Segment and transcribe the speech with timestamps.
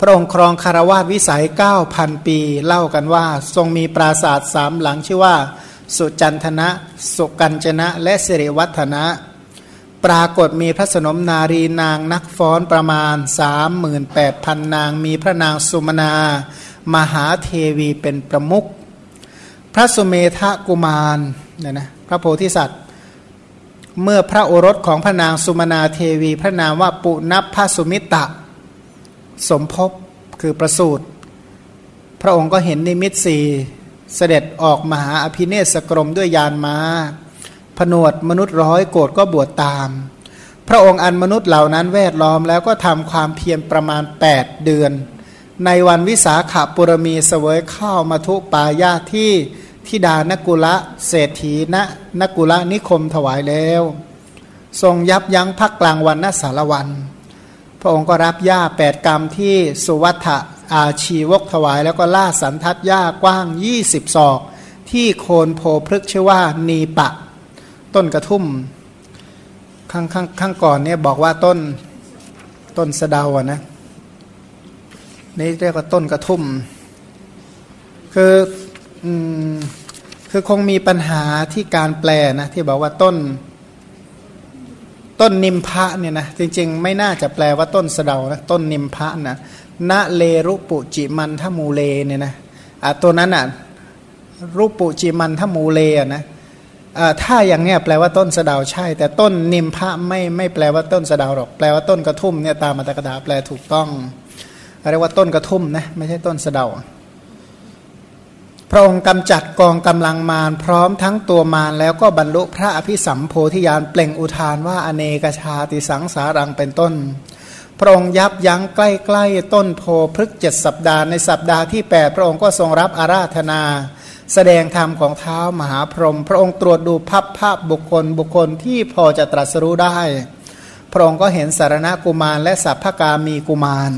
[0.00, 1.44] พระองค์ครองคารวาสวิสัย
[1.84, 5.36] 9,000 ปี เล่ากันว่า ทรงมีปราสาทสามหลังชื่อว่า
[5.96, 6.68] สุจันทนะ
[7.16, 9.04] สุกัญจนะ และสิริวัฒนะ
[10.04, 13.16] ปรากฏมีพระสนมนารีนางนักฟ้อนประมาณ
[13.96, 16.12] 38,000 นาง มีพระนางสุมนา
[16.94, 17.48] มหาเท
[17.78, 18.64] วีเป็นประมุข
[19.74, 21.18] พระสุเมธกุมาร
[21.60, 22.78] เนี่ยนะพระโพธิสัตว์
[24.02, 28.24] เมื่อพระโอรสของพระนางสุมนาเทวี พระนามว่าปุณพพสุมิตะ
[29.48, 29.90] สมภพ
[30.40, 31.04] คือประสูตร
[32.20, 33.38] พระองค์ก็เห็นนิมิตสี
[34.14, 36.76] เสด็จออกมหาอภิเนศกรมด้วยยานมา้า
[37.78, 39.88] ผนวดมนุษย์ร้อยโกรธก็บวชตาม
[40.68, 44.02] พระองค์อันมนุษย์เหล่านั้นแวดล้อมแล้วก็ทำความเพียรประมาณ
[44.34, 44.92] 8 เดือน
[45.64, 49.30] ในวันวิสาขาปุรมีเสวยข้าวมาทุปายาที่
[49.86, 50.74] ทิดานกุละ
[51.06, 51.76] เศรษฐีณ
[52.20, 53.82] นกุละนิคมถวายแล้ว
[54.82, 56.92] ทรงยับยั้งพักกลางวันนสารวันพ
[57.84, 60.28] ระองค์ก็รับหญ้าแปดกรรมที่สุวัฏ
[60.74, 64.40] อาชีวกถวาย แล้วก็ล่าสันทัดหญ้ากว้างยี่สิบศอก
[64.90, 67.08] ที่โคนโพพฤกชื่อว่านีปะ
[67.94, 68.44] ต้นกระทุ่ม
[69.92, 71.58] ข้างข้างข้างก่อนเนี่ยบอกว่าต้น
[72.78, 73.60] ต้นสะเดาอะนะ
[75.38, 76.42] นี่เรียกว่าต้นกระทุ่ม
[78.14, 78.34] คือ
[80.30, 83.16] คือคงมีปัญหาที่การแปลนะที่บอกว่าต้น
[85.20, 89.36] ต้นนิมพะเนี่ยนะจริงๆ ไม่น่าจะแปลว่าต้นสะเดานะต้นนิมพะนะ
[89.90, 92.32] ณเลรุปุจิมันทมูเลเนี่ยนะ
[92.84, 93.44] อะตัวนั้นอะ
[94.56, 96.22] รูปุจิมันทมูเลอะนะ
[97.22, 103.88] ถ้าอย่างเนี้ยแปลว่าต้นสะดาใช่ แต่ต้นนิมพะไม่ไม่แปลว่าต้นสะดาหรอกแปลว่าต้นกระทุ่มเนี่ยตามมาตรกดาแปลถูกต้อง
[104.90, 106.66] เรียกว่าต้นกระทุ่มนะไม่ใช่ต้นสะดา
[108.74, 116.92] ระองค์กำจัดกองกำลังมารพร้อมทั้งตัวมารแล้วก็บรรลุพระอภิสัมโพธิญาณเปล่งอุทานว่าอเนกชาติสังสารังเป็นต้น
[117.78, 119.82] พระองค์ยับยั้งใกล้ๆต้นโพ
[120.14, 123.62] พฤกเจ็ดสัปดาห์ในสัปดาห์ที่ 8 พระองค์ก็ทรงรับอาราธนา
[124.32, 129.98] แสดงธรรมของเท้ามหาพรหมพระองค์ตรวจดูภาพภาพบุคคลบุคคลที่พอจะตรัสรู้ได้
[130.92, 133.92] พระองค์ก็เห็นสารณกุมารและสัพพกามีกุมาร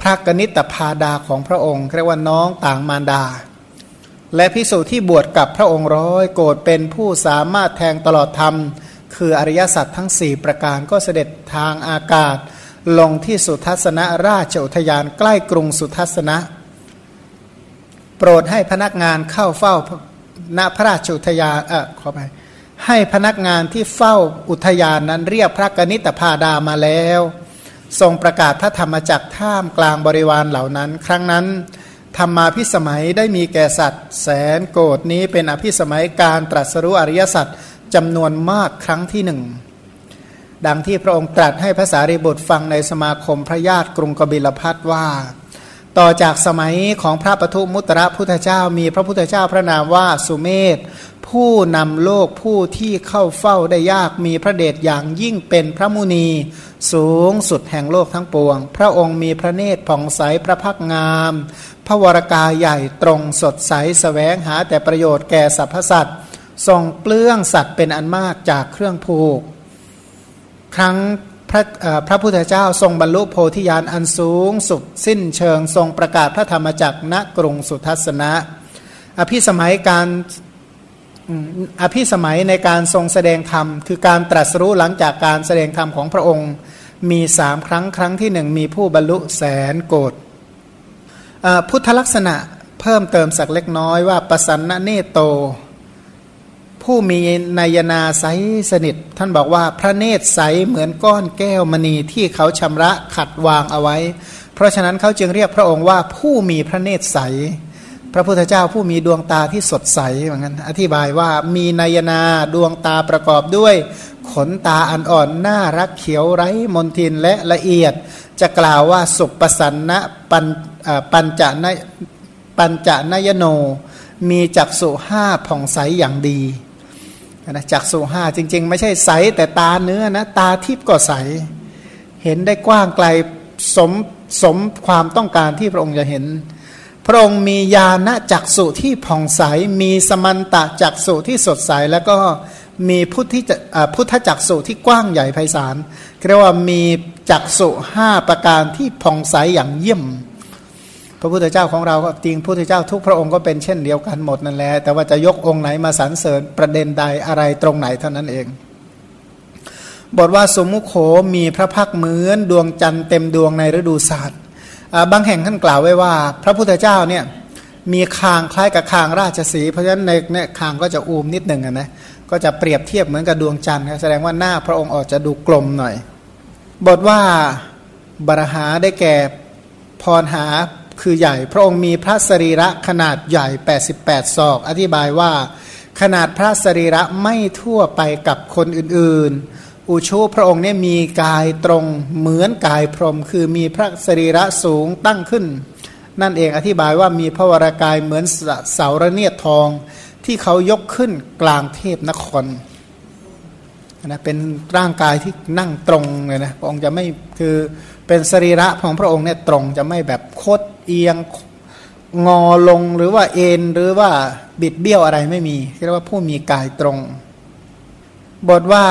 [0.00, 3.24] พระกนิตพาดาของพระองค์เรียกว่าน้องต่างมารดา
[4.36, 8.54] และพิสูจที่บวชกับพระองค์ร้อยโกรธเป็นผู้สามารถแทงตลอดธรรม
[9.16, 12.36] คืออริยสัจทั้งสี่ประการก็เสด็จทางอากาศ
[12.98, 16.36] ลงที่สุทัศนราชอุทยานใกล้กรุงสุทัศนะ
[18.18, 19.74] โปรดให้พนักงานเข้าเฝ้า
[20.58, 22.18] ณพระราชอุทยานเออขอไป
[22.86, 24.16] ให้พนักงานที่เฝ้า
[24.50, 27.20] อุทยานนั้นเรียกพระกนิตพาดามาแล้ว
[28.00, 31.46] ทรงประกาศพระธรรมจักท่ามกลางบริวารเหล่านั้น ครั้งนั้น
[32.20, 37.46] ธรรมาพิสมัยได้มีแก่สัตว์ แสนโกดนี้เป็นอภิสมัยการตรัสรู้อริยสัจ
[37.94, 39.40] จำนวนมากครั้งที่หนึ่ง
[40.66, 45.06] ดังที่พระองค์ตรัสให้ภาษาริบุตรฟังในสมาคมพระญาติกรุงกบิลพัทว่า
[45.98, 50.78] ต่อจากสมัยของพระปทุมุตระพุทธเจ้ามีพระพุทธเจ้าพระนามว่าสุเมธ
[51.28, 56.26] ผู้นำโลกผู้ที่เข้าเฝ้าได้ยากมีพระเดชอย่างยิ่งเป็นพระมุนี
[56.92, 61.34] สูงสุดแห่งโลกทั้งปวง พระองค์มีพระเนตรผ่องใสพระพักงาม
[61.90, 66.16] ระวรากายใหญ่ตรงสดใสสแสวงหาแต่ประโยชน์แก่สรรพสัตว์
[66.68, 69.40] ทรงเปลื้องสัตว์เป็นอันมากจากเครื่องผูก
[70.76, 70.96] ครั้ง
[71.50, 71.62] พระ
[72.08, 78.32] พระพุทธเจ้าทรงบรรลุโพธิญาณอันสูงสุดสิ้นเชิงทรงประกาศพระธรรมจักรณกรุงสุทัศนะ
[79.18, 80.08] อภิสมัยการ
[81.82, 86.50] อภิสมัยในการทรงแสดงธรรม คือการตรัสรู้หลังจากการแสดงธรรมของพระองค์
[87.10, 89.42] มีสามครั้งครั้งที่หนึ่งมีผู้บรรลุแส
[89.72, 90.14] นโกด
[91.68, 92.34] พุทธลักษณะ
[92.80, 95.18] เพิ่มเติมสักเล็กน้อยว่าประสันนเนโต
[96.82, 97.20] ผู้มี
[97.58, 98.24] นายนาใส
[98.70, 103.96] สนิท ท่านบอกว่าพระเนตรใสเหมือนก้อนแก้วมณีที่เขาชำระขัดวางเอาไว้
[104.54, 107.18] เพราะฉะนั้นเขาจึงเรียกพระองค์ว่าผู้มีพระเนตรใส
[108.14, 112.20] พระพุทธเจ้าผู้มีดวงตาที่สดใสเหมือนกันอธิบายว่ามีนายนา
[112.54, 113.74] ดวงตาประกอบด้วย
[114.32, 117.94] ขนตาอันอ่อนน่ารักเขียวไร้มนทินและละเอียด
[118.40, 119.98] จะกล่าวว่าสุปสันนะ
[120.30, 120.44] ปัน
[121.12, 121.66] ปัญจน
[122.58, 123.44] ปัญจนยโน
[124.30, 126.40] มีจักสุห้าผ่องใสอย่างดี
[127.50, 131.12] นะจักสุห้าจริง ๆ ไม่ใช่ใสแต่ตาเนื้อนะตาทิพย์ก็ใส
[132.24, 133.06] เห็นได้กว้างไกล
[133.76, 133.92] สม
[134.42, 134.56] สม
[134.86, 136.24] ความต้องการที่พระองค์จะเห็น
[137.06, 139.42] พระองค์มีญาณจักสุที่ผ่องใส
[139.80, 142.16] มีสมันตะจักสุที่สดใส แล้วก็
[142.88, 143.40] มีพุทธิ
[143.94, 145.76] พุทธจักสุที่กว้างใหญ่ไพศาล
[146.26, 146.82] เรียกว่ามี
[147.30, 150.02] จักสุห้าประการที่ผ่องใสอย่างเยี่ยม
[151.20, 158.46] พระพุทธเจ้าของเราก็จริงพระพุทธเจ้าทุกพระองค์ก็เป็นเช่นเดียวกันหมดนั่นแหละแต่ว่าจะยกองค์ไหนมาสรรเสริญประเด็นใดอะไรตรงไหนเท่านั้นเอง
[160.18, 160.94] บทว่าสมุขโข
[161.34, 164.38] มีพระพักเหมือนดวงจันทร์เต็มดวงในฤดูศาสตร์
[165.12, 166.12] บางแห่งท่านกล่าวไว้ว่า
[166.44, 167.24] พระพุทธเจ้าเนี่ย
[167.92, 171.88] มีคางคล้ายกับคางราชสี เพราะฉะนั้นในเนี่ยคางก็จะอูมนิดหนึ่งนะ
[172.30, 175.94] ก็จะเปรียบเทียบเหมือนกับดวงจันทร์แสดงว่าหน้าพระองค์ออกจะดูกลมหน่อย
[176.86, 177.20] บทว่า
[178.28, 179.14] บรหาได้แก่
[180.02, 180.44] พรหา
[181.00, 183.46] คือใหญ่ พระองค์มีพระสรีระขนาดใหญ่
[183.86, 185.32] 88 ศอก อธิบายว่า
[186.00, 191.84] ขนาดพระสรีระไม่ทั่วไปกับคนอื่นๆ อุชูพระองค์เนี่ยมีกายตรง
[192.18, 195.44] เหมือนกายพรหมคือมีพระสรีระสูงตั้งขึ้น
[196.20, 198.24] นั่นเองอธิบายว่ามีพระวรากายเหมือน
[198.74, 199.68] เสาระเนียดทอง
[200.24, 202.44] ที่เขายกขึ้นกลางเทพนคร
[204.06, 204.36] นะเป็น
[204.76, 207.04] ร่างกายที่นั่งตรงเลยนะพระองค์จะไม่
[207.38, 207.54] คือ
[208.06, 211.16] เป็นสรีระของพระองค์เนี่ยตรงจะไม่แบบโคดเอียง
[212.26, 214.10] งอลงหรือว่าเอ็นหรือว่า
[214.60, 216.98] บิดเบี้ยวอะไรไม่มีเรียกว่าผู้มีกายตรง
[218.48, 218.84] บทว่า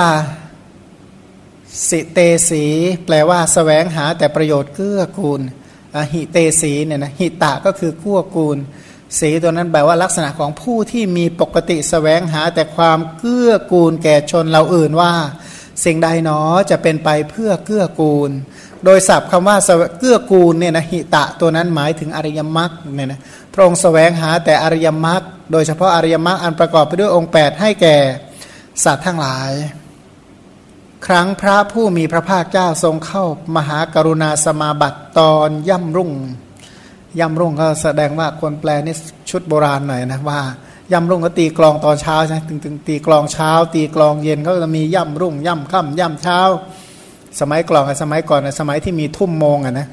[1.90, 2.20] สิเต
[2.50, 2.66] สี
[3.06, 5.42] แปลว่าสแสวงหาแต่ประโยชน์เกื้อกูล
[6.12, 8.58] หิเตสีเนี่ยนะหิตะก็คือกู้วกูล
[9.20, 15.14] สีตัวนั้นแปลว่าลักษณะของผู้ที่มีปกติสแสวงหาแต่ความเกื้อกูล แก่ชนเราอื่นว่า
[15.86, 16.40] สิ่งใดหนอ
[16.70, 18.30] จะเป็นไปเพื่อเกื้อกูล
[18.86, 19.58] โดยศัพท์คำว่า
[20.00, 23.20] เกื้อกูลเนี่ยนะหิตะตัวนั้นหมายถึงอริยมรรคเนี่ยนะ
[23.54, 25.22] พระองค์แสวงหาแต่อริยมรรค
[25.52, 27.98] โดยเฉพาะอริยมรรคอันประกอบไปด้วยองค์ 8 ให้แก่
[28.84, 29.52] สัตว์ทั้งหลาย
[31.08, 33.26] ครั้งพระผู้มีพระภาคเจ้าทรงเข้า
[33.56, 36.12] มหากรุณาสมาบัติตอนย่ำรุ่ง
[37.20, 38.96] ย่ำรุ่งก็แสดงว่าคนแปลนี่
[39.30, 40.40] ชุดโบราณหน่อยนะว่า
[40.92, 46.40] ย่ำรุ่งก็ตีกลองตอนเช้าใช่ถึงถึงตีกลองเช้า ตีกลองเย็นเขาจะมีย่ำรุ่งย่ำค่ำย่ำเช้า
[47.40, 49.88] สมัยกลองสมัยก่อนสมัยที่มีทุ่มโมงอะนะ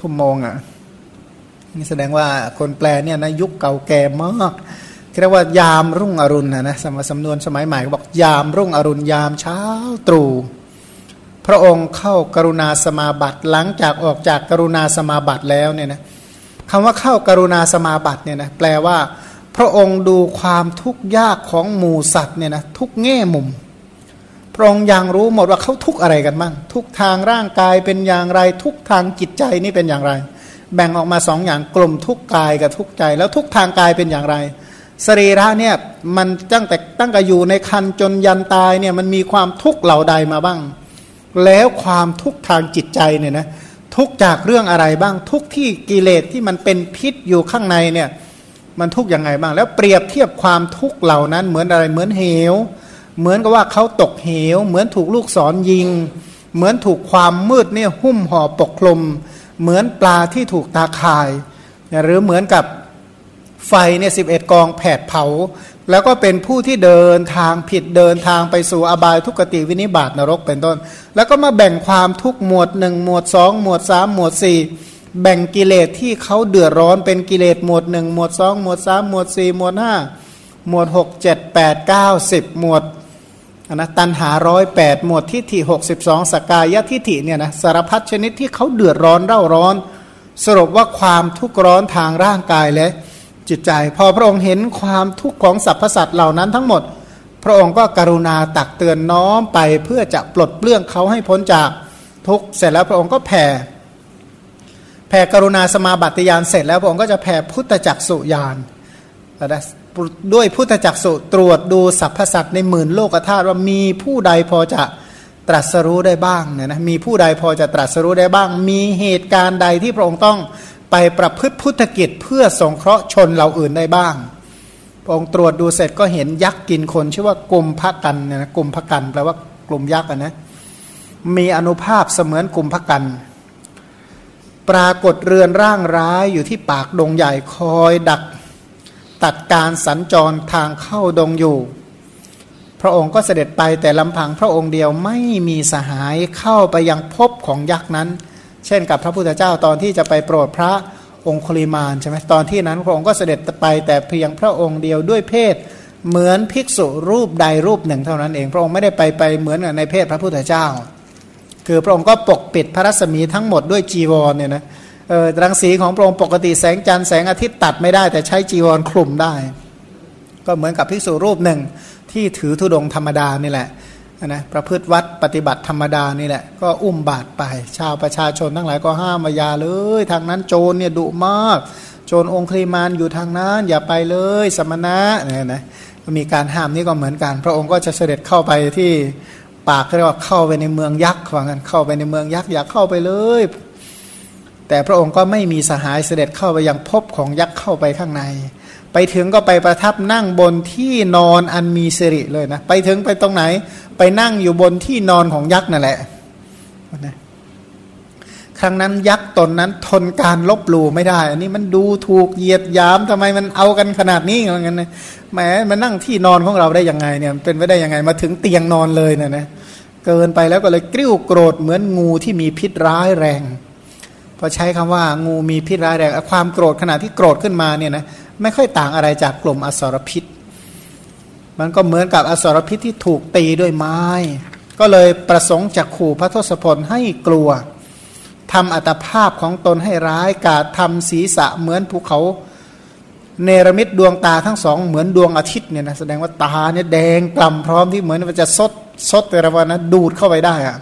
[0.00, 0.54] ทุ่มโมงอะ
[1.76, 2.26] นี่แสดงว่า
[2.58, 4.54] คนแปลเนี่ยนะยุคเก่าแก่มาก
[5.20, 9.60] เรียกว่ายามรุ่งอรุณนะนะสมสำนวนสมัยใหม่บอกยามรุ่งอรุณยามเช้า
[10.08, 10.30] ตรู่
[11.46, 16.00] พระองค์เข้ากรุณาสมาบัติหลังจากออกจากกรุณาสมาบัติแล้วเนี่ยนะ
[16.70, 18.98] คำว่าเข้ากรุณาสมาบัติเนี่ยนะแปลว่า
[19.56, 23.46] พระองค์ดูความทุกข์ยากของหมู่สัตว์เนี่ยนะทุกแง่มุม
[24.54, 30.12] พระองค์ยังรู้หมดว่าเขาทุกอะไรกันบ้างทุกทางร่างกายเป็นอย่างไร ทุกทางจิตใจนี่เป็นอย่างไร
[30.74, 34.36] แบ่งออกมาสองอย่างกลุ่มทุกกายกับทุกใจ แล้วทุกทางกายเป็นอย่างไร
[35.06, 35.74] สรีระเนี่ย
[36.16, 40.60] มันตั้งแต่ตั้งแต่อยู่ในคันจนยันตายเนี่ยมันมีความทุกข์เหล่าใดมาบ้าง
[41.44, 43.46] แล้วความทุกข์ทางจิตใจเนี่ยนะ
[43.96, 48.08] ทุกจากเรื่องอะไรบ้างทุกที่กิเลสที่มันเป็นพิษอยู่ข้างในเนี่ย
[48.80, 52.22] มันทุกอย่างไงบ้าง แล้วเปรียบเทียบความทุกข์เหล่านั้นเหมือนอะไรเหมือนเห
[52.52, 52.54] ว
[53.20, 55.88] เหมือนกับว่าเขาตกเหว เหมือนถูกลูกศรยิง
[56.54, 59.00] เหมือนถูกความมืดเนี่ยหุ้มห่อปกคลุม
[59.60, 61.28] เหมือนปลาที่ถูกตาข่าย
[62.02, 62.64] หรือเหมือนกับ
[63.68, 65.24] ไฟเนี่ยสิบเอ็ดกองแผดเผา
[65.90, 70.76] แล้วก็เป็นผู้ที่เดินทางผิดเดินทางไปสู่อบายทุกติวินิบาตนรกเป็นต้น
[71.14, 74.58] แล้วก็มาแบ่งความทุกหมวดหนึ่งหมวดสองหมวดสามหมวดสี่
[75.22, 79.94] แบ่งกิเลสที่เขาเดือดร้อนเป็นกิเลสหมวดหนึ่งหมวดสองหมวดสามหมวดสี่หมวดห้า
[80.68, 82.82] หมวดหกเจ็ดแปดเก้าสิบหมวด
[83.74, 89.74] นะตันหาร้อยแปดหมวดทิฏฐิหกสิบสองสกายทิฏฐิเนี่ยนะสารพัดชนิดที่เขาเดือดร้อนเร่าร้อน
[90.44, 92.88] สรุปว่าความทุกข์ร้อนทางร่างกายและ
[93.48, 96.82] จิตใจ พอพระองค์เห็นความทุกข์ของสรรพสัตว์เหล่านั้นทั้งหมด
[97.44, 101.68] พระองค์ก็กรุณาตักเตือนน้อมไปเพื่อจะปลดเปลื้องเขาให้พ้นจาก
[102.28, 103.46] ทุกข์เสร็จแล้วพระองค์ก็แผ่
[105.08, 108.56] แผ่กรุณาสมาบัติยานเสร็จแล้วพระองค์ก็จะแผ่พุทธจักสุยาน
[110.34, 114.82] ด้วยพุทธจักสุตรวจดูสรรพสัตว์ในหมื่นโลกธาตุว่ามีผู้ใดพอจะ
[115.48, 120.38] ตรัสรู้ได้บ้างเนี่ยนะมีผู้ใดพอจะตรัสรู้ได้บ้าง มีเหตุการณ์ใดที่พระองค์ต้อง
[120.90, 124.14] ไปประพฤติพุทธกิจเพื่อสงเคราะห์ชนเราอื่นได้บ้าง
[125.04, 129.34] พองตรวจดูเสร็จก็เห็นยักษ์กินคนชื่อว่ากลุ่มพักกันเนี่ยนะกลุ่มพักกันแปลว่า
[129.68, 130.34] กลุ่มยักษ์นะ
[131.36, 133.04] มีอนุภาพเสมือนกลุ่มพักกัน
[134.70, 138.22] ปรากฏเรือนร่างร้ายอยู่ที่ปากดงใหญ่คอยดัก
[139.24, 141.58] ตัดการสัญจรทางเข้าดงอยู่
[142.80, 148.08] พระองค์ก็เสด็จไปแต่ลำพังพระองค์เดียวไม่มีสหายเข้าไปยังพบของยักษ์นั้น
[148.66, 150.72] เช่นกับพระพุทธเจ้าตอนที่จะไปโปรดพระ
[151.28, 155.54] องคุลิมานใช่ไหมตอนที่นั้นพระองค์ก็เสด็จไปแต่เพียงพระองค์เดียวด้วยเพศ
[156.08, 160.66] เหมือนภิกษุรูปใดรูปหนึ่งเท่านั้นเองพระองค์ไม่ได้ไปไปเหมือนในเพศพระพุทธเจ้า
[161.66, 164.64] คือพระองค์ก็ปกปิดพระรัศมีทั้งหมดด้วยจีวรเนี่ยนะ
[165.10, 169.34] เออรังสีของพระองค์ปกติแสงจันทร์แสงอาทิตย์ตัดไม่ได้ แต่ใช้จีวรคลุมได้
[170.46, 171.60] ก็เหมือนกับภิกษุรูปหนึ่ง
[172.12, 173.68] ที่ถือธุดงธรรมดานี่แหละ
[174.32, 177.42] นะประพฤติวัดปฏิบัติธรรมดานี่แหละก็อุ้มบาตรไป
[177.78, 179.68] ชาวประชาชนทั้งหลายก็ห้ามมายาเล
[180.00, 181.58] ย ทางนั้นโจรเนี่ยดุมาก
[182.06, 185.62] โจรองคลีมานอยู่ทางนั้นอย่าไปเลย สมณะเนี่ยนะ
[186.18, 188.92] มีการห้ามนี่ก็เหมือนกัน พระองค์ก็จะเสด็จเข้าไปที่
[189.68, 193.42] ปากเรียกว่าเข้าไปในเมืองยักษ์ว่างั้นเข้าไปในเมืองยักษ์อยากเข้าไปเลย
[194.68, 198.22] แต่พระองค์ก็ไม่มีสหายเสด็จเข้าไปยังพบของยักษ์เข้าไปข้างใน
[198.94, 203.42] ไปถึงก็ไปประทับนั่งบนที่นอนอันมีสิริเลยนะ ไปถึงไปตรงไหน
[203.98, 205.98] ไปนั่งอยู่บนที่นอนของยักษ์นั่นแหละ
[207.06, 207.14] นะ
[208.60, 214.88] ครั้งนั้นยักษ์ตนนั้นทนการลบหลู่ไม่ได้ อันนี้มันดูถูกเหยียดยามทำไมมันเอากันขนาดนี้อย่างนั้นนะ
[215.32, 215.38] แหม
[215.70, 219.46] มันนั่งที่นอนของเราได้ยังไงเนี่ยเป็นไปได้ยังไงมาถึงเตียงนอนเลยเนี่ยนะ
[220.06, 223.42] เกินไปแล้วก็เลยกริ้วโกรธเหมือนงูที่มีพิษร้ายแรง
[224.38, 228.04] พอใช้คำว่างูมีพิษร้ายแรงความโกรธขณะที่โกรธขึ้นมาเนี่ยนะ
[228.42, 230.24] ไม่ค่อยต่างอะไรจากกลุ่มอสรพิษ
[231.58, 234.00] มันก็เหมือนกับอสรพิษที่ถูกตีด้วยไม้
[234.80, 237.48] ก็เลยประสงค์จะขู่พระทศพลให้กลัว
[238.52, 242.20] ทำอัตภาพของตนให้ร้ายกาดทำศีรษะเหมือนภูเขา
[243.44, 248.72] เนรมิตดวงตาทั้งสองเหมือนดวงอาทิตย์เนี่ยนะแสดงว่าตาเนี่ยแดงกล่ำพร้อมที่เหมือนมันจะซด
[249.10, 250.76] ซดแต่ละวันนะดูดเข้าไปได้อะ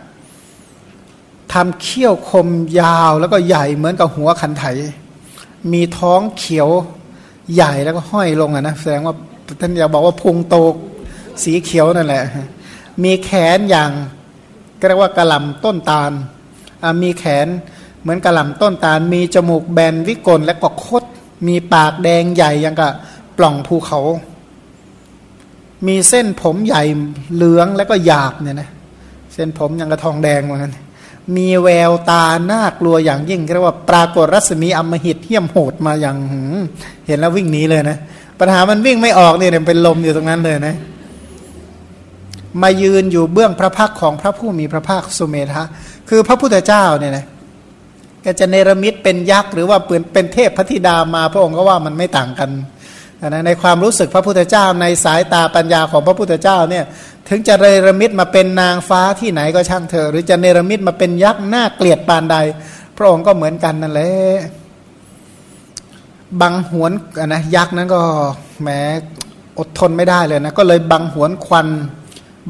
[1.52, 2.48] ทำเขี้ยวคม
[2.80, 4.64] ยาวแล้วก็ใหญ่เหมือนกับหัวขันไถ
[5.72, 6.68] มีท้องเขียว
[7.54, 9.14] ใหญ่แล้วก็ห้อยลงอะนะแสดงว่า
[9.60, 10.56] ท่านอยากบอกว่าพุงโต
[11.42, 12.24] สีเขียวนั่นแหละ
[13.04, 13.90] มีแขนอย่าง
[14.78, 16.12] ก็เรียกว่ากระลำต้นตาล
[17.02, 17.46] มีแขน
[18.02, 21.04] เหมือนกระลำต้นตาล มีจมูกแบนวิกลและก็คด
[21.48, 22.92] มีปากแดงใหญ่ยังกับ
[23.38, 24.00] ปล่องภูเขา
[25.86, 26.82] มีเส้นผมใหญ่
[27.34, 28.70] เหลืองและก็หยาบเนี่ยนะ
[29.34, 30.72] เส้นผมยังกระทองแดงเหมือนกัน
[31.36, 36.16] มีแววตาหน้ากลัวอย่างยิ่งเรียกว่าปรากฏรัศมีอมหิตเหี้ยมโหดมาอย่าง
[37.06, 37.98] เห็นแล้ววิ่งหนีเลยนะ
[38.40, 40.76] ปัญหามันวิ่งไม่ออกเนี่ยเป็นลมอยู่ตรงนั้นเลยนะ
[42.62, 45.62] มายืนอยู่เบื้องพระพักของพระผู้มีพระภาคสุเมธะ
[46.08, 47.24] คือพระพุทธเจ้าเนี่ยนะ
[48.24, 49.78] ก็จะเนรมิตเป็นยักษ์หรือว่า
[50.12, 52.50] เป็นเทพพระธิดามาพระองค์ก็ว่ามันไม่ต่างกัน
[53.28, 56.84] นะในความรู้สึกพระพุทธเจ้า ในสายตาปัญญาของพระพุทธเจ้าเนี่ย
[57.28, 62.36] ถึงจะเนรมิตมาเป็นนางฟ้าที่ไหนก็ช่างเถอะหรือจะเนรมิตมาเป็นยักษ์หน้าเกลียดปานใด
[62.96, 64.12] พระองค์ก็เหมือนกันนั่นแหละ
[66.40, 66.92] บังหวน
[67.26, 68.02] นะยักษ์นั้นก็
[68.62, 68.68] แหม
[69.58, 71.68] อดทนไม่ได้เลยนะก็เลยบังหวนควัน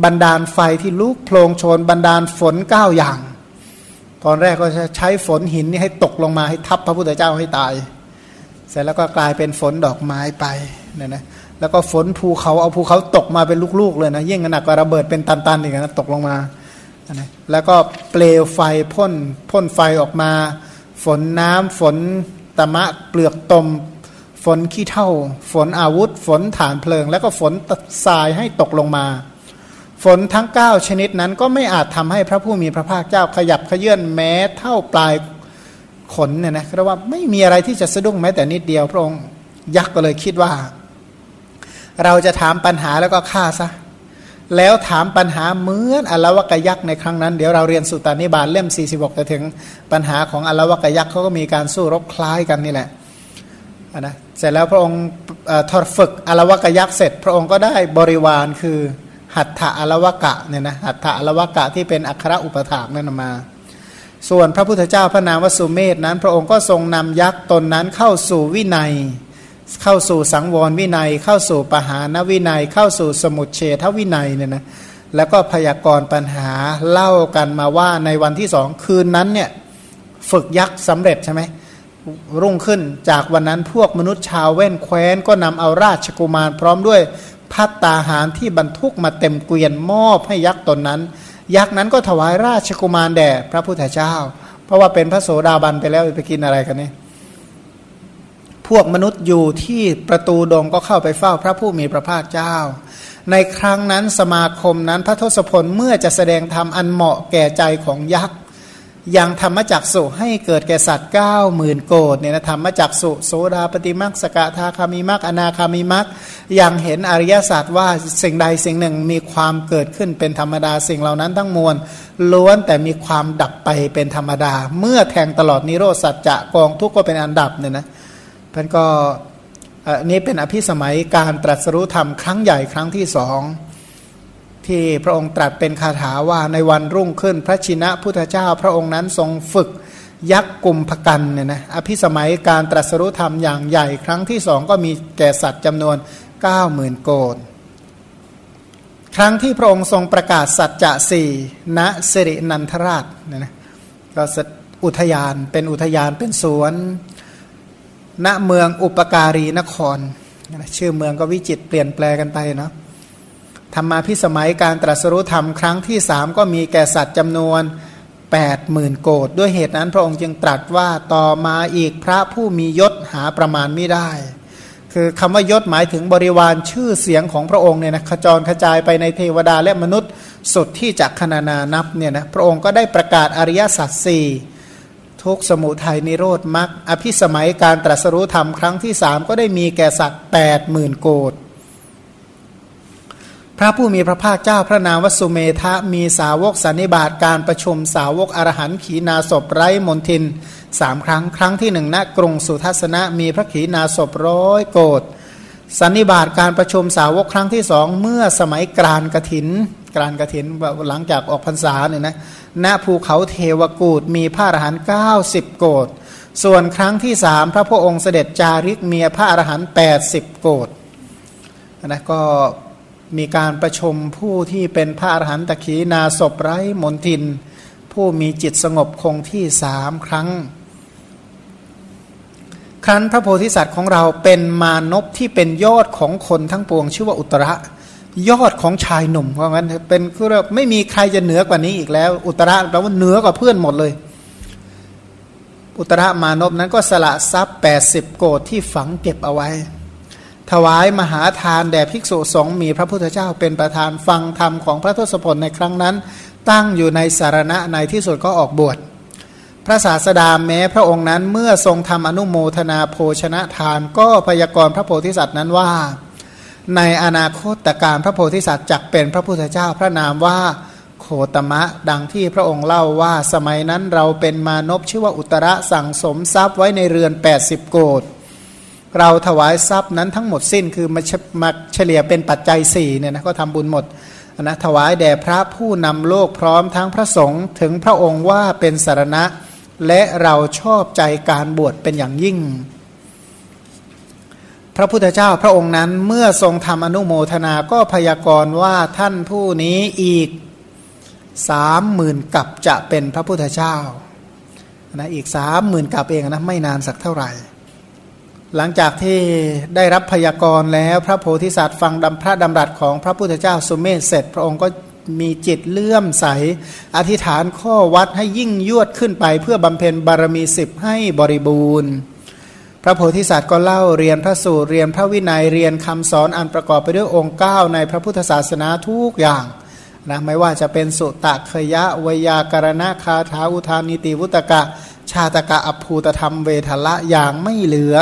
[0.03, 3.19] บันดาลไฟที่ลุกโพลงโชนบันดาลฝนเก้าอย่าง
[4.25, 7.73] ตอนแรกก็จะใช้ฝนหินนี่ให้ตกลงมาให้ทับพระพุทธเจ้าให้ตาย
[8.73, 10.47] เสร็จแล้วก็กลายเป็นฝนดอกไม้ไป
[10.97, 11.23] เนี่ยนะ
[11.61, 16.37] แล้วก็ฝนภูเขาเอาภูเขาตกมาเป็นลูกๆเลยนะยิ่งหนักกว่าระเบิดเป็นตันๆอีกนะตกลงมา
[17.51, 17.77] แล้วก็
[18.13, 18.61] เปลวไฟ
[18.95, 19.13] พ่น
[19.51, 20.31] พ่นไฟออกมา
[21.05, 21.97] ฝนน้ำฝน
[22.59, 23.67] ตะมะเปลือกตม
[24.45, 25.09] ฝนขี้เท่า
[25.53, 27.53] ฝนอาวุธ ฝนฐานเพลิง แล้วก็ฝน
[28.05, 29.07] ทรายให้ตกลงมา
[30.05, 35.13] ฝนทั้ง 9 ชนิดนั้นก็ไม่อาจทำให้พระผู้มีพระภาคเจ้าขยับขยื่นแม้เท่าปลาย
[36.15, 39.21] ขนเนี่ยนะเพราะว่าไม่มีอะไรที่จะสะดุ้งแม้แต่นิดเดียวพระองค์
[39.77, 40.53] ยักษ์ก็เลยคิดว่า
[42.05, 43.69] เราจะถามปัญหาแล้วก็ฆ่าซะ
[44.57, 49.43] แล้วถามปัญหาเหมือนอลวกยักษ์ในครั้งนั้น เดี๋ยวเราเรียนสุตานิบาตเล่ม 46จะถึง
[49.93, 52.89] ปัญหาของอลวกยักษ์เขาก็มีการสู้รบคล้ายกันนี่แหละ
[54.01, 55.01] นะเสร็จแล้วพระองค์
[55.71, 58.79] ทอดฝึกอลวกยักษ์เสร็จ พระองค์ก็ได้บริวารคือ
[59.37, 63.31] หัตถะอลวกะเนี่ยนะหัตถะอลวกะที่เป็นอัครอุปถากนั่นมา
[64.31, 68.93] ส่วนพระพุทธเจ้าพระนามวสุเมธนั้น พระองค์ก็ทรงนำยักษ์ตนนั้นเข้าสู่วินัย
[69.83, 74.65] เข้าสู่สังวรวินัย เข้าสู่ปหานวินัย เข้าสู่สมุดเฉทวินัยเนี่ยนะ
[75.17, 76.51] แล้วก็พยากรณ์ปัญหา
[76.91, 79.51] เล่ากันมาว่าในวันที่สองคืนนั้นเนี่ย
[80.31, 81.43] ฝึกยักษ์สำเร็จใช่ไหม
[82.41, 87.01] รุ่งขึ้นจากวันนั้นพวกมนุษย์ชาวเว้นแคว้นก็นำเอาราชกุมารพร้อมด้วย
[87.53, 91.01] พัตตาหารที่บรรทุกมาเต็มเกวียนมอบให้ยักษ์ตนนั้น
[91.57, 94.13] ยักษ์นั้นก็ถวายราชกุมารแด่พระพุทธเจ้า
[94.65, 96.93] เพราะว่าเป็นพระโสดาบันไปแล้วไปกินอะไรกันเนี่ย
[98.69, 102.55] พวกมนุษย์อยู่ที่ประตูดงก็เข้าไปเฝ้าพระผู้มีพระภาคเจ้า
[103.31, 108.39] ในครั้งนั้นสมาคมนั้นพระทศพลเมื่อจะแสดงธรรมอันเหมาะแก่ใจของยักษ์
[109.17, 116.07] ยังธรรมจักสุให้เกิดแก่สัตว์เก้าหมื่นโกดเนี่ยนะธรรมจักสุโสดาปฏิมักสกทาคามิมักอนาคามิมัก
[116.61, 117.89] ยังเห็นอริยศาสตร์ว่า
[118.23, 121.75] สิ่งใดสิ่งหนึ่งมีความเกิดขึ้นเป็นธรรมดาสิ่งเหล่านั้นทั้งมวล
[122.33, 127.87] ล้วนแต่มีความดับไปเป็นธรรมดา เมื่อแทงตลอดนิโรธสัจจะกองทุกข์ก็เป็นอันดับเนี่ยนะ
[128.51, 128.85] เพื่อนก็
[129.87, 133.41] อันนี้เป็นอภิสมัยการตรัสรู้ธรรมครั้งใหญ่ครั้งที่สอง
[134.67, 139.69] ที่พระองค์ตรัสเป็นคาถาว่าในวันรุ่งขึ้นพระชินะพุทธเจ้า พระองค์นั้นทรงฝึก
[140.33, 145.97] ยักษ์กลุ่มพกันเนี่ยนะอภิสมัยการตรัสรู้ธรรมอย่างใหญ่ ครั้งที่สองก็มีแก่สัตว์จำนวน
[146.43, 147.37] 9 0,000 โกด
[149.17, 151.29] ครั้งที่พระองค์ทรงประกาศสัจจะสี่
[151.79, 153.53] ณสิรินันทราชเนี่ยนะ
[154.17, 154.25] ก็
[154.85, 156.73] อุทยานเป็นอุทยานเป็นสวน
[158.27, 159.99] ณเมืองอุปการีนคร
[160.77, 162.73] ชื่อเมืองก็วิจิตเปลี่ยนแปลกันไปเนาะ
[163.75, 167.63] ธรรมาพิสมัยการตรัสรู้ธรรมครั้งที่สามก็มีแก่สัตว์จำนวน
[168.33, 174.11] 8 0,000โกดด้วยเหตุนั้นพระองค์จึงตรัสว่าต่อมาอีกพระผู้มียศหาประมาณไม่ได้
[174.93, 180.11] คือคำว่ายศหมายถึงบริวารชื่อเสียงของพระองค์เนี่ยนะขจรกระจายไปในเทวดาและมนุษย์
[180.55, 184.27] สุดที่จะคณานานับเนี่ยนะพระองค์ก็ได้ประกาศอริยสัจสี่
[185.25, 191.33] ทุกสมุทัยนิโรธมรรคอภิสมัยการตรัสรู้ธรรมครั้งที่สามก็ได้มีแก่สัตว์แปดหมื่นโกด
[193.59, 200.23] พระผู้มีพระภาคเจ้าพระนามวสุเมธะมีสาวกสันนิบาตการประชุมสาวกอรหันขีนาศพไร้มนทิน
[200.81, 205.03] สามครั้งครั้งที่หนึ่งณกรุงสุทัศนะมีพระขีนาศพร้อยโกด
[205.81, 209.49] สันนิบาตการประชุมสาวกครั้งที่สองเมื่อสมัยกรานกถิน
[209.97, 210.47] กรานกถิน
[210.89, 212.17] หลังจากออกพรรษาเนี่ยนะ
[212.65, 215.89] ณภูเขาเทวกูดมีพระอรหันต์เก้าสิบโกด
[216.45, 220.69] ส่วนครั้งที่สามพระพุทธองค์เสด็จจาริกเมียพระอรหันต์แปดสิบโกด
[221.87, 222.21] นะก็
[223.17, 227.23] มีการประชุมผู้ที่เป็นพระอรหันตะขีนาศพไร้มนทิน
[227.93, 230.29] ผู้มีจิตสงบคงที่สามครั้ง
[232.85, 237.53] ครั้นพระโพธิสัตว์ของเราเป็นมานพที่เป็นยอดของคนทั้งปวง ชื่อว่าอุตระ
[238.31, 243.93] ยอดของชายหนุ่มเพราะงั้นเป็นคือไม่มีใครจะเหนือกว่านี้อีกแล้ว อุตระแปลว่าเหนือกว่าเพื่อนหมดเลย
[245.79, 249.49] อุตระมานพนั้นก็สละทรัพย์ 80 โกดที่ฝังเก็บเอาไว้
[250.51, 255.95] ถวายมหาทานแด่ภิกษุสงฆ์มีพระพุทธเจ้าเป็นประธานฟังธรรมของพระทศพลในครั้งนั้น
[256.51, 258.77] ตั้งอยู่ในสารณะในที่สุดก็ออกบวช
[259.67, 265.71] พระศาสดาแม้พระองค์นั้นเมื่อทรงทำอนุโมทนาโภชนะทาน ก็พยากรณ์พระโพธิสัตว์นั้นว่า
[266.77, 270.41] ในอนาคตการพระโพธิสัตว์จักเป็นพระพุทธเจ้าพระนามว่า
[271.01, 278.03] โคตมะดังที่พระองค์เล่าว่าสมัยนั้นเราเป็นมานพชื่อว่าอุตระสั่งสมทรัพย์ไว้ในเรือน 80 โกด
[278.99, 281.03] เราถวายทรัพย์นั้นทั้งหมดสิ้นคือมา
[281.43, 283.85] มาเฉลี่ยเป็นปัจจัย4เนี่ยนะก็ทำบุญหมด
[284.43, 289.25] นะถวายแด่พระผู้นำโลกพร้อมทั้งพระสงฆ์ถึงพระองค์ว่าเป็นสารณะ
[289.87, 292.39] และเราชอบใจการบวชเป็นอย่างยิ่ง
[294.77, 300.29] พระพุทธเจ้าพระองค์นั้นเมื่อทรงทำอนุโมทนาก็พยากรณ์ว่าท่านผู้นี้อีก
[301.51, 303.77] สามหมื่นกับจะเป็นพระพุทธเจ้า
[304.95, 307.31] นะอีกสามหมื่นกับเองนะไม่นานสักเท่าไหร่
[308.57, 309.19] หลังจากที่
[309.77, 314.69] ได้รับพยากรณ์แล้วพระโพธิสัตว์ฟังดำพระดำรัสของพระพุทธเจ้าสุมเมธเสร็จ พระองค์ก็
[315.21, 316.27] มีจิตเลื่อมใส
[316.97, 321.93] อธิษฐานข้อวัดให้ยิ่งยวดขึ้นไป เพื่อบำเพ็ญบารมีสิบให้บริบูรณ์
[322.85, 329.45] พระโพธิสัตว์ก็เล่าเรียนพระสูตรเรียนพระวินัยเรียนคำสอนอันประกอบไปด้วยองค์ 9 ในพระพุทธศาสนาทุกอย่าง
[330.09, 334.63] นะไม่ว่าจะเป็นสุตตะเคยะวยากรณะคาถาอุทานิติวุตกะ
[335.11, 337.99] ชาตกะอภูตธรรมเวทละอย่างไม่เหลือ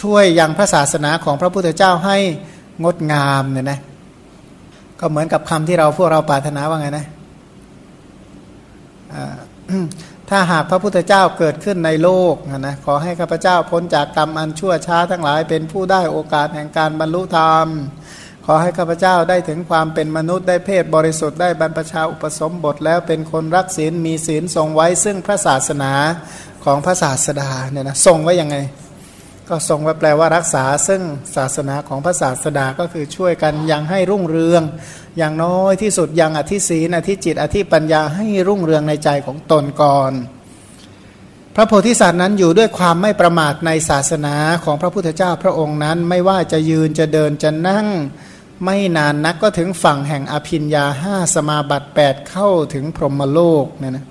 [0.00, 2.16] ช่วยยังพระศาสนาของพระพุทธเจ้าให้
[2.84, 3.80] งดงามเนี่ยนะ
[5.00, 7.06] ก็เหมือนกับคำที่เราพวกเราปรารถนาว่าไงนะ
[10.28, 17.66] ถ้าหากพระพุทธเจ้าเกิดขึ้นในโลกนะขอให้ข้าพเจ้าพ้นจากกรรมอันชั่วช้าทั้งหลาย เป็นผู้ได้โอกาสแห่งการบรรลุธรรม
[18.46, 25.92] ขอให้ข้าพเจ้าได้ถึงความเป็นมนุษย์ได้เพศบริสุทธิ์ได้บรรพชาอุปสมบทแล้วเป็นคนรักศีลมีศีลทรงไว้ซึ่งพระศาสนา
[26.64, 28.56] ของพระศาสดาเนี่ยนะทรงไว้ยังไง
[29.50, 31.02] ก็ทรงไว้แปลว่ารักษาซึ่ง
[31.36, 34.62] ศาสนาของพระศาสดาก็คือช่วยกันยังให้รุ่งเรือง
[35.18, 40.12] อย่างน้อยที่สุดยังอธิศีนอธิจิต อธิปัญญาให้รุ่งเรืองในใจของตนก่อน
[41.54, 44.34] พระโพธิสัตว์นั้นอยู่ด้วยความไม่ประมาทในศาสนา
[44.64, 47.86] ของพระพุทธเจ้าพระองค์นั้น ไม่ว่าจะยืนจะเดินจะนั่ง
[48.64, 54.04] ไม่นานนักก็ถึงฝั่งแห่งอภินยาห้าสมาบัติ8เข้าถึงพรหมโลกเนี่ยนะ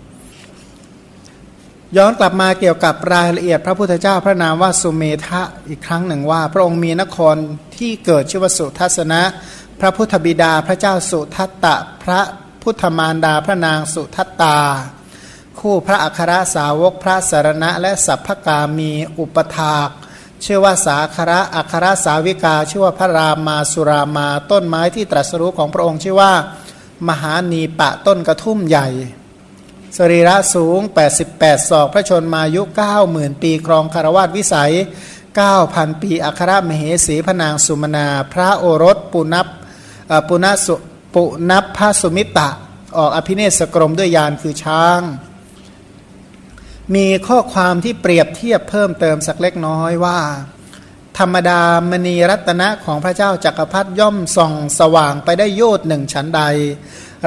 [1.95, 7.35] ย้อนกลับมาเกี่ยวกับรายละเอียดพระพุทธเจ้าพระนามว่าสุเมธะอีกครั้งหนึ่งว่า พระองค์มีนคร
[7.77, 9.21] ที่เกิดชื่อว่าสุทัศนะ
[9.79, 12.21] พระพุทธบิดาพระเจ้าสุทัตตะ พระ
[12.63, 14.57] พุทธมารดาพระนางสุทัตตา
[15.59, 19.89] คู่พระอัครสาวกพระสารณะ และสัพพกามีอุปถาก
[20.45, 26.33] ชื่อว่าสาคระอัครสาวิกา ชื่อว่าพระรามาสุรามาต้นไม้ที่ตรัสรู้ของพระองค์ชื่อว่า
[27.09, 28.89] มหานีปะต้นกระทุ่มใหญ่
[29.97, 30.79] สรีระสูง
[31.23, 32.61] 88 ศอก พระชนมายุ
[33.01, 34.73] 90,000 ปีครองคารวาสวิสัย
[35.37, 39.47] 9,000 ปีอัครมเหสีพนางสุมนา พระโอรสปุนับ
[40.27, 40.75] ปุณสุ
[41.13, 42.49] ปุนับพระสุมิตะ
[42.97, 45.01] ออกอภิเนศกรมด้วยยานคือช้าง
[46.95, 50.19] มีข้อความที่เปรียบเทียบเพิ่มเติมสักเล็กน้อยว่า
[51.17, 56.41] ธรรมดามณีรัตนะของพระเจ้าจักรพรรดิย่อมส่องสว่างไปได้โยดหนึ่งชั้นใด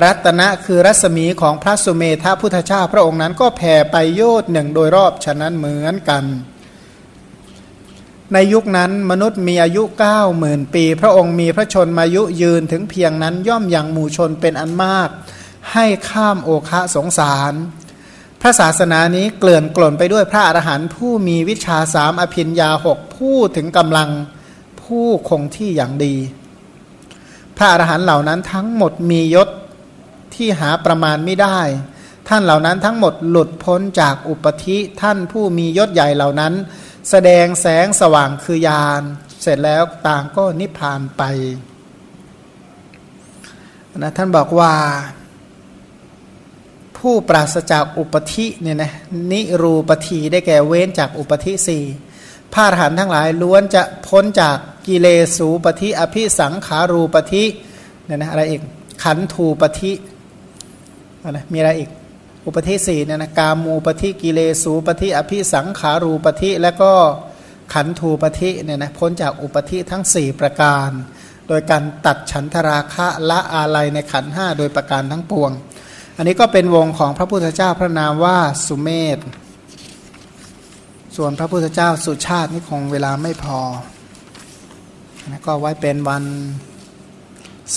[0.04, 6.24] รัตนะคือรัศมีของพระสุเมธาพุทธเจ้าพระองค์นั้นก็แผ่ไปโยดหนึ่งโดยรอบฉะนั้นเหมือนกัน
[8.32, 15.08] ในยุคนั้นมนุษย์มีอายุเก้าหมื่นปี พระองค์มีพระชนมายุยืนถึงเพียงนั้นย่อมอย่างหมู่ชนเป็นอันมาก
[15.72, 17.54] ให้ข้ามโอคะสงสาร
[18.40, 24.10] พระศาสนานี้เกลื่อนกล่นไปด้วยพระอรหันต์ผู้มีวิชาสามอภินยาหกผู้ถึงกำลัง
[24.82, 26.14] ผู้คงที่อย่างดี
[27.56, 29.48] พระอรหันต์เหล่านั้นทั้งหมดมียศ
[30.34, 31.60] ที่หาประมาณไม่ได้
[32.28, 36.52] ท่านเหล่านั้นทั้งหมดหลุดพ้นจากอุปธิท่านผู้มียศใหญ่เหล่านั้น
[37.10, 39.02] แสดงแสงสว่างคือยาน
[39.42, 41.22] เสร็จแล้วต่างก็นิพพานไป
[43.98, 44.72] นะท่านบอกว่า
[46.98, 48.92] ผู้ปราศจากอุปธิเนี่ยนะ
[49.32, 51.84] นิรูปธีได้แก่เว้นจากอุปธิสี่
[52.52, 57.44] พระอรหันต์ทั้งหลายล้วนจะพ้นจากกิเลสูปธิอภิสังขารูปธิ
[58.04, 58.62] เนี่ยนะอะไรอีก
[59.02, 59.92] ขันธูปธิ
[61.24, 61.90] อะมีอะไรอีก
[62.46, 66.92] อุปธิสี่เนี่ยนะกามูปธิกิเลสูปธิอภิสังขารูปธิและก็
[67.74, 70.90] ขันธูปธิเนี่ยนะพ้นจากอุปธิทั้ง 4 ประการ
[71.48, 75.50] โดยการตัดฉันทราคะละอาลัยในขันห้าโดยประการทั้งปวง
[76.16, 79.18] อันนี้ก็เป็นวงของพระพุทธเจ้าพระนามว่าสุเมธ
[81.16, 83.58] ส่วนพระพุทธเจ้าสุชาตินี่คงเวลาไม่พอ
[85.30, 86.24] นะก็ไว้เป็นวัน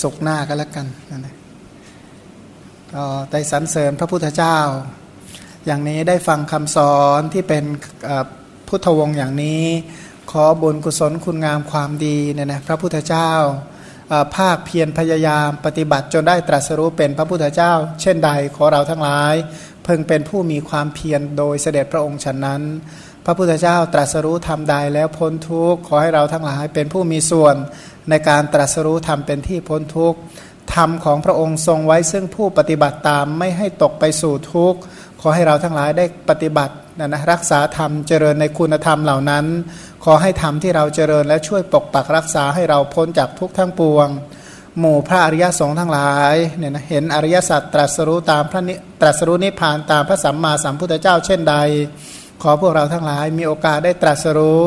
[0.00, 0.86] ศุกร์หน้าก็แล้วกัน
[1.18, 1.34] นะ
[2.98, 4.58] ก็ได้สรรเสริญพระพุทธเจ้า
[5.66, 7.64] อย่างนี้ได้ฟังคำสอนที่เป็น
[8.68, 9.64] พุทธวงศ์อย่างนี้
[10.30, 13.30] ขอบุญกุศลคุณงามความดีเนี่ยนะพระพุทธเจ้า
[14.36, 19.34] ภาคเพียรพยายามปฏิบัติจนได้ตรัสรู้เป็นพระพุทธเจ้า เช่นใดขอเราทั้งหลาย
[19.84, 22.62] เพิ่งเป็นผู้มีความเพียรโดยเสด็จพระองค์ฉะนั้น
[23.24, 27.54] พระพุทธเจ้าตรัสรู้ทำใดแล้วพ้นทุกข์ขอให้เราทั้งหลายเป็นผู้มีส่วน
[28.10, 30.18] ในการตรัสรู้ทำเป็นที่พ้นทุกข์
[30.74, 34.78] ธรรมของพระองค์ทรงไว้ซึ่งผู้ปฏิบัติตามไม่ให้ตกไปสู่ทุกข์
[35.20, 39.44] ขอให้เราทั้งหลายได้ปฏิบัตินะนะรักษาธรรมเจริญในคุณธรรมเหล่านั้น
[40.04, 44.08] ขอให้ธรรมที่เราเจริญและช่วยปกปักรักษาให้เราพ้นจากทุกข์ทั้งปวง
[44.78, 51.56] หมู่พระอริยสงฆ์ทั้งหลายเนี่ยนะเห็นอริยสัจตรัสรู้ตามพระนิตรัสรู้นิพพานตามพระสัมมาสัมพุทธเจ้าเช่นใด
[52.42, 54.60] ขอพวกเราทั้งหลายมีโอกาสได้ตรัสรู้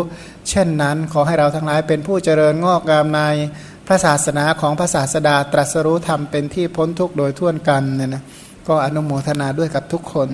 [0.49, 3.21] เช่นนั้น ขอให้เราทั้งหลายเป็นผู้เจริญงอกงามใน
[3.87, 8.23] พระศาสนาของพระศาสดาตรัสรู้ธรรมเป็นที่พ้นทุกข์โดยทั่วกันเนี่ยนะ
[8.67, 10.29] ก็อนุโมทนาด้วยกับทุกคน